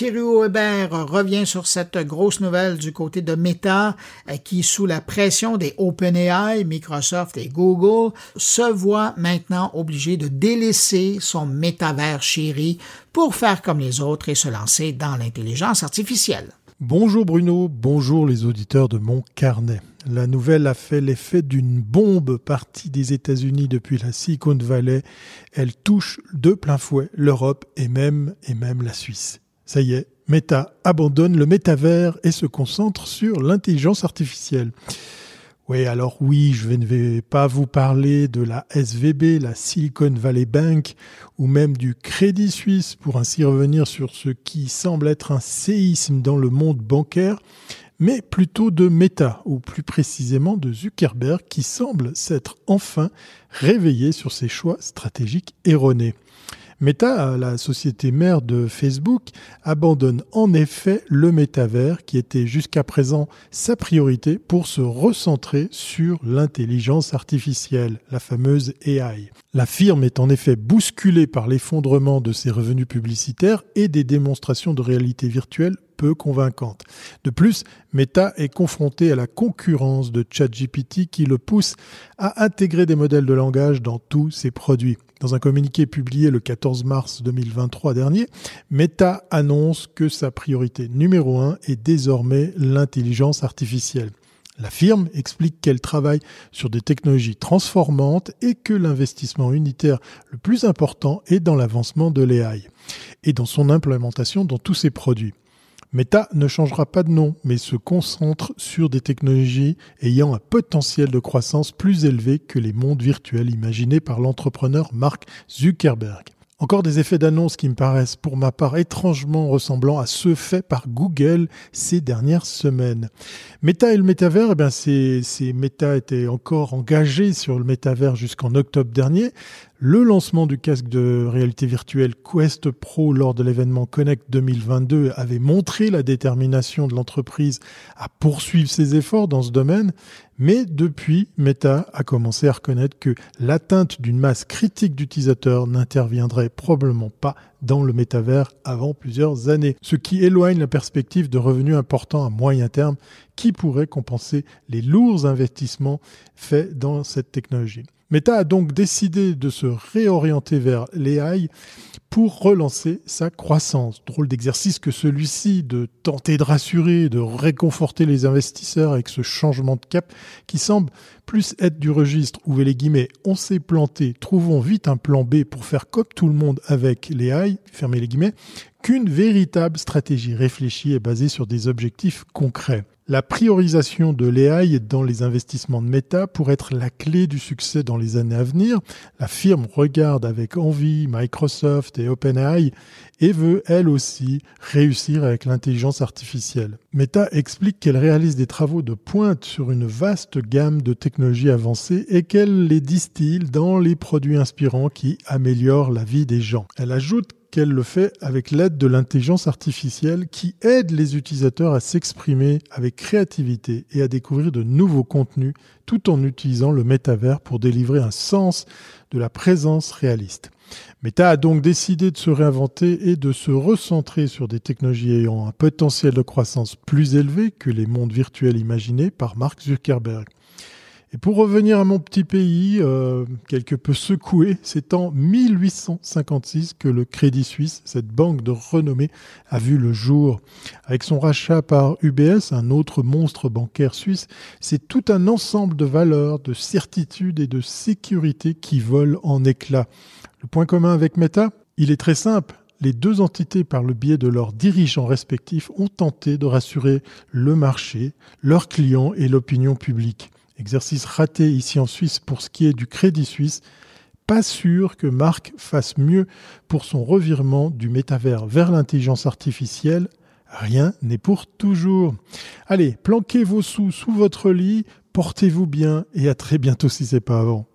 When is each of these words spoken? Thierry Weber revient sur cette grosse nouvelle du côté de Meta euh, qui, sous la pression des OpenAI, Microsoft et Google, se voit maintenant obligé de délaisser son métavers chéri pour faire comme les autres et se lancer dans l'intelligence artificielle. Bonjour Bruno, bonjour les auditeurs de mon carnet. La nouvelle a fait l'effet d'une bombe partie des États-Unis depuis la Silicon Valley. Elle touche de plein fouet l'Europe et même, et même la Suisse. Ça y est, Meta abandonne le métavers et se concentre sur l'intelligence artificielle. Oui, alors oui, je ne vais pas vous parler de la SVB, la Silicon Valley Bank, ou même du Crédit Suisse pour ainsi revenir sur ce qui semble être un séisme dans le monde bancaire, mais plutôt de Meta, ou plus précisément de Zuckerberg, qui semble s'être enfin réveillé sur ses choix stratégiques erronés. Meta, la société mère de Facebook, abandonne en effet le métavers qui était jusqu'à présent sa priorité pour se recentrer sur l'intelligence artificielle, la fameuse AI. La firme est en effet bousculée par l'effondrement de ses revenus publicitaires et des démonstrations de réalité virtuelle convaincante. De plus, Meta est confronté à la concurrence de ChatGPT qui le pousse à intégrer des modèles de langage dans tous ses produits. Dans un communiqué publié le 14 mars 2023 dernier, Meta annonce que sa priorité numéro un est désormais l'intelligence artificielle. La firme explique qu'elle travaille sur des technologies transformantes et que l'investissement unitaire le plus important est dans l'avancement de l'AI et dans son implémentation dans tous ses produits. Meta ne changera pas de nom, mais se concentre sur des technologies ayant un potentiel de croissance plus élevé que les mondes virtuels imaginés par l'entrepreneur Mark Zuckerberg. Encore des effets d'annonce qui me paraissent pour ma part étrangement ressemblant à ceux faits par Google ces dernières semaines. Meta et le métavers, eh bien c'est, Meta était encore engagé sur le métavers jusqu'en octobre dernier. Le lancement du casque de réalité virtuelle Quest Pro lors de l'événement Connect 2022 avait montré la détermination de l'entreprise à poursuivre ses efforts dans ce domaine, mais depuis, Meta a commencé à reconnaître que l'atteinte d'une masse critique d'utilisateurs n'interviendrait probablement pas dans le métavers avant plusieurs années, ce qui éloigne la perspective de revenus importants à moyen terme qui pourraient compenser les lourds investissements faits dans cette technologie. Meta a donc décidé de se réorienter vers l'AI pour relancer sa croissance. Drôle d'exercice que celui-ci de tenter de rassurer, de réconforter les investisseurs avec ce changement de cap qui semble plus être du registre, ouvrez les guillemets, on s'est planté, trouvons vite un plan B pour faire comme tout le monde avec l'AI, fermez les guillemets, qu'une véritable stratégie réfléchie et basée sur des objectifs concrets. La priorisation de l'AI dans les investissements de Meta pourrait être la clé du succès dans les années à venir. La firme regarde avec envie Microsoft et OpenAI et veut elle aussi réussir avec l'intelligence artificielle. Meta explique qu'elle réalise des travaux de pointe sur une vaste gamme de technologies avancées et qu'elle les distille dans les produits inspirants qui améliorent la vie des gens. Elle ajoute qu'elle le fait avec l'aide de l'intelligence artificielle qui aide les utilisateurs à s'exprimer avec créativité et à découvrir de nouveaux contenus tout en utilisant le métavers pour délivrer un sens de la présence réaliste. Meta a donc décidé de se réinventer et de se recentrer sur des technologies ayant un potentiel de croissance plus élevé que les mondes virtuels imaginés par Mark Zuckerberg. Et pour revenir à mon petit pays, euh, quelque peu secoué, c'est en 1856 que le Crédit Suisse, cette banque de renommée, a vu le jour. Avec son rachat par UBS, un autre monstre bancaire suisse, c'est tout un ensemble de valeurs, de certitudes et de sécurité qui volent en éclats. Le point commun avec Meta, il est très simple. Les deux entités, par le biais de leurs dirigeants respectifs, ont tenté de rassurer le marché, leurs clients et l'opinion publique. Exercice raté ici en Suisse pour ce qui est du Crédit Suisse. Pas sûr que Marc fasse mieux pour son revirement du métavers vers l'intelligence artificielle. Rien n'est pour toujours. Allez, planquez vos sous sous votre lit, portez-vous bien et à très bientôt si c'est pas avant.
Thierry 0.00 0.22
Weber 0.22 0.88
revient 1.10 1.44
sur 1.44 1.66
cette 1.66 1.98
grosse 1.98 2.40
nouvelle 2.40 2.78
du 2.78 2.90
côté 2.90 3.20
de 3.20 3.34
Meta 3.34 3.98
euh, 4.30 4.38
qui, 4.38 4.62
sous 4.62 4.86
la 4.86 5.02
pression 5.02 5.58
des 5.58 5.74
OpenAI, 5.76 6.64
Microsoft 6.64 7.36
et 7.36 7.48
Google, 7.48 8.14
se 8.34 8.62
voit 8.72 9.12
maintenant 9.18 9.70
obligé 9.74 10.16
de 10.16 10.28
délaisser 10.28 11.18
son 11.20 11.44
métavers 11.44 12.22
chéri 12.22 12.78
pour 13.12 13.34
faire 13.34 13.60
comme 13.60 13.80
les 13.80 14.00
autres 14.00 14.30
et 14.30 14.34
se 14.34 14.48
lancer 14.48 14.92
dans 14.92 15.16
l'intelligence 15.16 15.82
artificielle. 15.82 16.48
Bonjour 16.80 17.26
Bruno, 17.26 17.68
bonjour 17.68 18.26
les 18.26 18.46
auditeurs 18.46 18.88
de 18.88 18.96
mon 18.96 19.22
carnet. 19.34 19.82
La 20.10 20.26
nouvelle 20.26 20.66
a 20.66 20.72
fait 20.72 21.02
l'effet 21.02 21.42
d'une 21.42 21.82
bombe 21.82 22.38
partie 22.38 22.88
des 22.88 23.12
États-Unis 23.12 23.68
depuis 23.68 23.98
la 23.98 24.12
Silicon 24.12 24.56
Valley. 24.56 25.02
Elle 25.52 25.74
touche 25.74 26.20
de 26.32 26.54
plein 26.54 26.78
fouet 26.78 27.10
l'Europe 27.12 27.66
et 27.76 27.88
même, 27.88 28.34
et 28.48 28.54
même 28.54 28.80
la 28.80 28.94
Suisse. 28.94 29.42
Ça 29.72 29.80
y 29.80 29.92
est, 29.92 30.08
Meta 30.26 30.74
abandonne 30.82 31.36
le 31.36 31.46
métavers 31.46 32.18
et 32.24 32.32
se 32.32 32.44
concentre 32.44 33.06
sur 33.06 33.40
l'intelligence 33.40 34.02
artificielle. 34.02 34.72
Oui, 35.68 35.86
alors 35.86 36.16
oui, 36.20 36.54
je 36.54 36.70
ne 36.70 36.84
vais 36.84 37.22
pas 37.22 37.46
vous 37.46 37.68
parler 37.68 38.26
de 38.26 38.42
la 38.42 38.66
SVB, 38.70 39.40
la 39.40 39.54
Silicon 39.54 40.12
Valley 40.12 40.44
Bank, 40.44 40.96
ou 41.38 41.46
même 41.46 41.76
du 41.76 41.94
Crédit 41.94 42.50
Suisse 42.50 42.96
pour 42.96 43.16
ainsi 43.16 43.44
revenir 43.44 43.86
sur 43.86 44.12
ce 44.12 44.30
qui 44.30 44.68
semble 44.68 45.06
être 45.06 45.30
un 45.30 45.38
séisme 45.38 46.20
dans 46.20 46.36
le 46.36 46.50
monde 46.50 46.78
bancaire, 46.78 47.38
mais 48.00 48.22
plutôt 48.22 48.72
de 48.72 48.88
Meta, 48.88 49.40
ou 49.44 49.60
plus 49.60 49.84
précisément 49.84 50.56
de 50.56 50.72
Zuckerberg, 50.72 51.42
qui 51.48 51.62
semble 51.62 52.10
s'être 52.16 52.56
enfin 52.66 53.10
réveillé 53.50 54.10
sur 54.10 54.32
ses 54.32 54.48
choix 54.48 54.78
stratégiques 54.80 55.54
erronés. 55.64 56.16
Meta, 56.82 57.36
la 57.36 57.58
société 57.58 58.10
mère 58.10 58.40
de 58.40 58.66
Facebook, 58.66 59.28
abandonne 59.62 60.22
en 60.32 60.54
effet 60.54 61.04
le 61.08 61.30
métavers 61.30 62.06
qui 62.06 62.16
était 62.16 62.46
jusqu'à 62.46 62.82
présent 62.84 63.28
sa 63.50 63.76
priorité 63.76 64.38
pour 64.38 64.66
se 64.66 64.80
recentrer 64.80 65.68
sur 65.72 66.18
l'intelligence 66.24 67.12
artificielle, 67.12 68.00
la 68.10 68.18
fameuse 68.18 68.72
AI. 68.86 69.30
La 69.52 69.66
firme 69.66 70.04
est 70.04 70.18
en 70.20 70.30
effet 70.30 70.56
bousculée 70.56 71.26
par 71.26 71.48
l'effondrement 71.48 72.22
de 72.22 72.32
ses 72.32 72.50
revenus 72.50 72.88
publicitaires 72.88 73.62
et 73.74 73.88
des 73.88 74.04
démonstrations 74.04 74.72
de 74.72 74.80
réalité 74.80 75.28
virtuelle 75.28 75.76
convaincante. 76.08 76.82
De 77.24 77.30
plus, 77.30 77.64
Meta 77.92 78.32
est 78.36 78.52
confronté 78.52 79.12
à 79.12 79.16
la 79.16 79.26
concurrence 79.26 80.12
de 80.12 80.24
ChatGPT 80.28 81.06
qui 81.06 81.24
le 81.24 81.38
pousse 81.38 81.76
à 82.18 82.44
intégrer 82.44 82.86
des 82.86 82.96
modèles 82.96 83.26
de 83.26 83.34
langage 83.34 83.82
dans 83.82 83.98
tous 83.98 84.30
ses 84.30 84.50
produits. 84.50 84.98
Dans 85.20 85.34
un 85.34 85.38
communiqué 85.38 85.84
publié 85.84 86.30
le 86.30 86.40
14 86.40 86.84
mars 86.84 87.22
2023 87.22 87.92
dernier, 87.92 88.26
Meta 88.70 89.24
annonce 89.30 89.86
que 89.94 90.08
sa 90.08 90.30
priorité 90.30 90.88
numéro 90.88 91.38
un 91.38 91.58
est 91.68 91.76
désormais 91.76 92.54
l'intelligence 92.56 93.44
artificielle. 93.44 94.10
La 94.60 94.70
firme 94.70 95.08
explique 95.14 95.60
qu'elle 95.60 95.80
travaille 95.80 96.20
sur 96.52 96.68
des 96.68 96.82
technologies 96.82 97.36
transformantes 97.36 98.32
et 98.42 98.54
que 98.54 98.74
l'investissement 98.74 99.52
unitaire 99.52 99.98
le 100.30 100.36
plus 100.36 100.64
important 100.64 101.22
est 101.26 101.40
dans 101.40 101.56
l'avancement 101.56 102.10
de 102.10 102.22
l'AI 102.22 102.68
et 103.24 103.32
dans 103.32 103.46
son 103.46 103.70
implémentation 103.70 104.44
dans 104.44 104.58
tous 104.58 104.74
ses 104.74 104.90
produits. 104.90 105.32
Meta 105.92 106.28
ne 106.32 106.46
changera 106.46 106.86
pas 106.86 107.02
de 107.02 107.10
nom, 107.10 107.34
mais 107.42 107.58
se 107.58 107.74
concentre 107.74 108.52
sur 108.56 108.90
des 108.90 109.00
technologies 109.00 109.76
ayant 110.00 110.32
un 110.34 110.38
potentiel 110.38 111.08
de 111.10 111.18
croissance 111.18 111.72
plus 111.72 112.04
élevé 112.04 112.38
que 112.38 112.60
les 112.60 112.72
mondes 112.72 113.02
virtuels 113.02 113.50
imaginés 113.50 113.98
par 113.98 114.20
l'entrepreneur 114.20 114.90
Mark 114.92 115.26
Zuckerberg. 115.50 116.26
Encore 116.62 116.82
des 116.82 116.98
effets 116.98 117.16
d'annonce 117.16 117.56
qui 117.56 117.70
me 117.70 117.74
paraissent 117.74 118.16
pour 118.16 118.36
ma 118.36 118.52
part 118.52 118.76
étrangement 118.76 119.48
ressemblant 119.48 119.98
à 119.98 120.04
ceux 120.04 120.34
faits 120.34 120.68
par 120.68 120.88
Google 120.88 121.48
ces 121.72 122.02
dernières 122.02 122.44
semaines. 122.44 123.08
Meta 123.62 123.94
et 123.94 123.96
le 123.96 124.02
métavers, 124.02 124.50
eh 124.52 124.54
bien 124.54 124.68
c'est, 124.68 125.22
Meta 125.54 125.96
était 125.96 126.28
encore 126.28 126.74
engagé 126.74 127.32
sur 127.32 127.58
le 127.58 127.64
métavers 127.64 128.14
jusqu'en 128.14 128.54
octobre 128.54 128.92
dernier. 128.92 129.30
Le 129.78 130.02
lancement 130.02 130.46
du 130.46 130.58
casque 130.58 130.88
de 130.88 131.26
réalité 131.26 131.64
virtuelle 131.64 132.14
Quest 132.14 132.70
Pro 132.70 133.14
lors 133.14 133.32
de 133.32 133.42
l'événement 133.42 133.86
Connect 133.86 134.24
2022 134.28 135.12
avait 135.16 135.38
montré 135.38 135.88
la 135.88 136.02
détermination 136.02 136.86
de 136.86 136.94
l'entreprise 136.94 137.60
à 137.96 138.08
poursuivre 138.10 138.68
ses 138.68 138.94
efforts 138.94 139.28
dans 139.28 139.40
ce 139.40 139.50
domaine, 139.50 139.92
mais 140.40 140.64
depuis, 140.64 141.28
Meta 141.36 141.86
a 141.92 142.02
commencé 142.02 142.48
à 142.48 142.52
reconnaître 142.52 142.98
que 142.98 143.14
l'atteinte 143.38 144.00
d'une 144.00 144.18
masse 144.18 144.46
critique 144.46 144.94
d'utilisateurs 144.94 145.66
n'interviendrait 145.66 146.48
probablement 146.48 147.10
pas 147.10 147.34
dans 147.60 147.82
le 147.82 147.92
métavers 147.92 148.50
avant 148.64 148.94
plusieurs 148.94 149.50
années, 149.50 149.76
ce 149.82 149.96
qui 149.96 150.24
éloigne 150.24 150.58
la 150.58 150.66
perspective 150.66 151.28
de 151.28 151.36
revenus 151.36 151.76
importants 151.76 152.24
à 152.24 152.30
moyen 152.30 152.68
terme 152.68 152.96
qui 153.36 153.52
pourraient 153.52 153.86
compenser 153.86 154.46
les 154.70 154.80
lourds 154.80 155.26
investissements 155.26 156.00
faits 156.34 156.78
dans 156.78 157.04
cette 157.04 157.30
technologie. 157.30 157.84
Meta 158.10 158.38
a 158.38 158.44
donc 158.44 158.72
décidé 158.72 159.36
de 159.36 159.50
se 159.50 159.66
réorienter 159.66 160.58
vers 160.58 160.86
l'AI 160.92 161.48
pour 162.10 162.40
relancer 162.40 163.00
sa 163.06 163.30
croissance. 163.30 164.02
Drôle 164.04 164.26
d'exercice 164.26 164.80
que 164.80 164.90
celui-ci 164.90 165.62
de 165.62 165.88
tenter 166.02 166.36
de 166.36 166.42
rassurer, 166.42 167.08
de 167.08 167.20
réconforter 167.20 168.06
les 168.06 168.26
investisseurs 168.26 168.92
avec 168.92 169.08
ce 169.08 169.22
changement 169.22 169.76
de 169.76 169.86
cap 169.88 170.12
qui 170.48 170.58
semble 170.58 170.90
plus 171.24 171.54
être 171.60 171.78
du 171.78 171.88
registre, 171.88 172.40
ouvrez 172.46 172.64
les 172.64 172.74
guillemets, 172.74 173.08
on 173.24 173.36
s'est 173.36 173.60
planté, 173.60 174.14
trouvons 174.18 174.58
vite 174.58 174.88
un 174.88 174.96
plan 174.96 175.22
B 175.22 175.44
pour 175.44 175.64
faire 175.64 175.88
comme 175.88 176.02
tout 176.16 176.26
le 176.26 176.34
monde 176.34 176.60
avec 176.66 177.10
l'AI, 177.10 177.58
fermez 177.70 178.00
les 178.00 178.08
guillemets, 178.08 178.34
qu'une 178.82 179.08
véritable 179.08 179.78
stratégie 179.78 180.34
réfléchie 180.34 180.92
et 180.92 181.00
basée 181.00 181.28
sur 181.28 181.46
des 181.46 181.68
objectifs 181.68 182.24
concrets. 182.32 182.84
La 183.10 183.22
priorisation 183.22 184.12
de 184.12 184.28
l'AI 184.28 184.78
dans 184.78 185.02
les 185.02 185.24
investissements 185.24 185.82
de 185.82 185.88
Meta 185.88 186.28
pourrait 186.28 186.52
être 186.52 186.74
la 186.74 186.90
clé 186.90 187.26
du 187.26 187.40
succès 187.40 187.82
dans 187.82 187.96
les 187.96 188.16
années 188.16 188.36
à 188.36 188.44
venir. 188.44 188.78
La 189.18 189.26
firme 189.26 189.66
regarde 189.74 190.24
avec 190.24 190.56
envie 190.56 191.08
Microsoft 191.08 191.98
et 191.98 192.08
OpenAI 192.08 192.70
et 193.18 193.32
veut 193.32 193.64
elle 193.66 193.88
aussi 193.88 194.42
réussir 194.60 195.24
avec 195.24 195.44
l'intelligence 195.44 196.02
artificielle. 196.02 196.78
Meta 196.92 197.28
explique 197.32 197.80
qu'elle 197.80 197.96
réalise 197.96 198.36
des 198.36 198.46
travaux 198.46 198.82
de 198.82 198.94
pointe 198.94 199.44
sur 199.44 199.72
une 199.72 199.86
vaste 199.86 200.38
gamme 200.38 200.80
de 200.80 200.92
technologies 200.92 201.50
avancées 201.50 202.06
et 202.10 202.22
qu'elle 202.22 202.68
les 202.68 202.80
distille 202.80 203.40
dans 203.40 203.80
les 203.80 203.96
produits 203.96 204.36
inspirants 204.36 204.88
qui 204.88 205.18
améliorent 205.26 205.90
la 205.90 206.04
vie 206.04 206.26
des 206.26 206.40
gens. 206.40 206.68
Elle 206.76 206.92
ajoute 206.92 207.30
qu'elle 207.50 207.70
le 207.70 207.82
fait 207.82 208.12
avec 208.20 208.50
l'aide 208.50 208.78
de 208.78 208.86
l'intelligence 208.86 209.46
artificielle 209.46 210.28
qui 210.28 210.54
aide 210.62 210.90
les 210.90 211.16
utilisateurs 211.16 211.72
à 211.72 211.80
s'exprimer 211.80 212.60
avec 212.70 212.96
créativité 212.96 213.86
et 213.92 214.02
à 214.02 214.08
découvrir 214.08 214.52
de 214.52 214.62
nouveaux 214.62 215.04
contenus 215.04 215.54
tout 215.86 216.10
en 216.10 216.22
utilisant 216.22 216.70
le 216.70 216.84
métavers 216.84 217.40
pour 217.40 217.58
délivrer 217.58 217.98
un 217.98 218.10
sens 218.10 218.66
de 219.10 219.18
la 219.18 219.28
présence 219.28 219.90
réaliste. 219.92 220.50
Meta 221.02 221.30
a 221.30 221.36
donc 221.36 221.62
décidé 221.62 222.10
de 222.10 222.16
se 222.16 222.30
réinventer 222.30 223.10
et 223.10 223.16
de 223.16 223.32
se 223.32 223.50
recentrer 223.50 224.26
sur 224.26 224.46
des 224.46 224.60
technologies 224.60 225.12
ayant 225.12 225.46
un 225.46 225.52
potentiel 225.52 226.14
de 226.14 226.22
croissance 226.22 226.76
plus 226.76 227.16
élevé 227.16 227.50
que 227.50 227.70
les 227.70 227.86
mondes 227.86 228.12
virtuels 228.12 228.56
imaginés 228.56 229.10
par 229.10 229.36
Mark 229.36 229.60
Zuckerberg. 229.62 230.28
Et 231.12 231.18
pour 231.18 231.34
revenir 231.34 231.80
à 231.80 231.84
mon 231.84 231.98
petit 231.98 232.22
pays, 232.22 232.78
euh, 232.80 233.24
quelque 233.48 233.74
peu 233.74 233.94
secoué, 233.94 234.58
c'est 234.62 234.94
en 234.94 235.10
1856 235.10 236.74
que 236.78 236.86
le 236.86 237.04
Crédit 237.04 237.42
Suisse, 237.42 237.82
cette 237.84 238.06
banque 238.06 238.42
de 238.42 238.52
renommée, 238.52 239.10
a 239.48 239.58
vu 239.58 239.76
le 239.76 239.92
jour. 239.92 240.40
Avec 240.84 241.02
son 241.02 241.18
rachat 241.18 241.62
par 241.62 241.96
UBS, 242.02 242.52
un 242.52 242.70
autre 242.70 243.02
monstre 243.02 243.48
bancaire 243.48 243.96
suisse, 243.96 244.28
c'est 244.60 244.86
tout 244.86 245.02
un 245.08 245.26
ensemble 245.26 245.74
de 245.74 245.84
valeurs, 245.84 246.38
de 246.38 246.54
certitudes 246.54 247.40
et 247.40 247.48
de 247.48 247.60
sécurité 247.60 248.54
qui 248.54 248.78
volent 248.78 249.18
en 249.24 249.44
éclats. 249.44 249.88
Le 250.42 250.46
point 250.46 250.64
commun 250.64 250.94
avec 250.94 251.16
Meta, 251.16 251.50
il 251.76 251.90
est 251.90 252.00
très 252.00 252.14
simple. 252.14 252.54
Les 252.80 252.92
deux 252.92 253.20
entités, 253.20 253.64
par 253.64 253.82
le 253.82 253.94
biais 253.94 254.16
de 254.16 254.28
leurs 254.28 254.52
dirigeants 254.52 255.06
respectifs, 255.06 255.72
ont 255.76 255.88
tenté 255.88 256.38
de 256.38 256.46
rassurer 256.46 257.02
le 257.32 257.56
marché, 257.56 258.12
leurs 258.42 258.68
clients 258.68 259.12
et 259.14 259.26
l'opinion 259.26 259.74
publique. 259.74 260.30
Exercice 260.60 261.06
raté 261.06 261.50
ici 261.50 261.78
en 261.78 261.86
Suisse 261.86 262.18
pour 262.18 262.42
ce 262.42 262.50
qui 262.50 262.66
est 262.66 262.74
du 262.74 262.86
Crédit 262.86 263.24
Suisse. 263.24 263.62
Pas 264.26 264.42
sûr 264.42 264.98
que 264.98 265.06
Marc 265.06 265.54
fasse 265.56 265.96
mieux 265.96 266.26
pour 266.68 266.84
son 266.84 267.02
revirement 267.02 267.70
du 267.70 267.88
métavers 267.88 268.44
vers 268.44 268.70
l'intelligence 268.70 269.24
artificielle. 269.24 270.08
Rien 270.46 270.92
n'est 271.00 271.16
pour 271.16 271.46
toujours. 271.46 272.14
Allez, 272.66 272.98
planquez 273.02 273.42
vos 273.42 273.62
sous 273.62 273.90
sous 273.90 274.12
votre 274.12 274.50
lit, 274.50 274.84
portez-vous 275.14 275.66
bien 275.66 276.04
et 276.12 276.28
à 276.28 276.34
très 276.34 276.58
bientôt 276.58 276.90
si 276.90 277.06
c'est 277.06 277.20
pas 277.20 277.40
avant. 277.40 277.69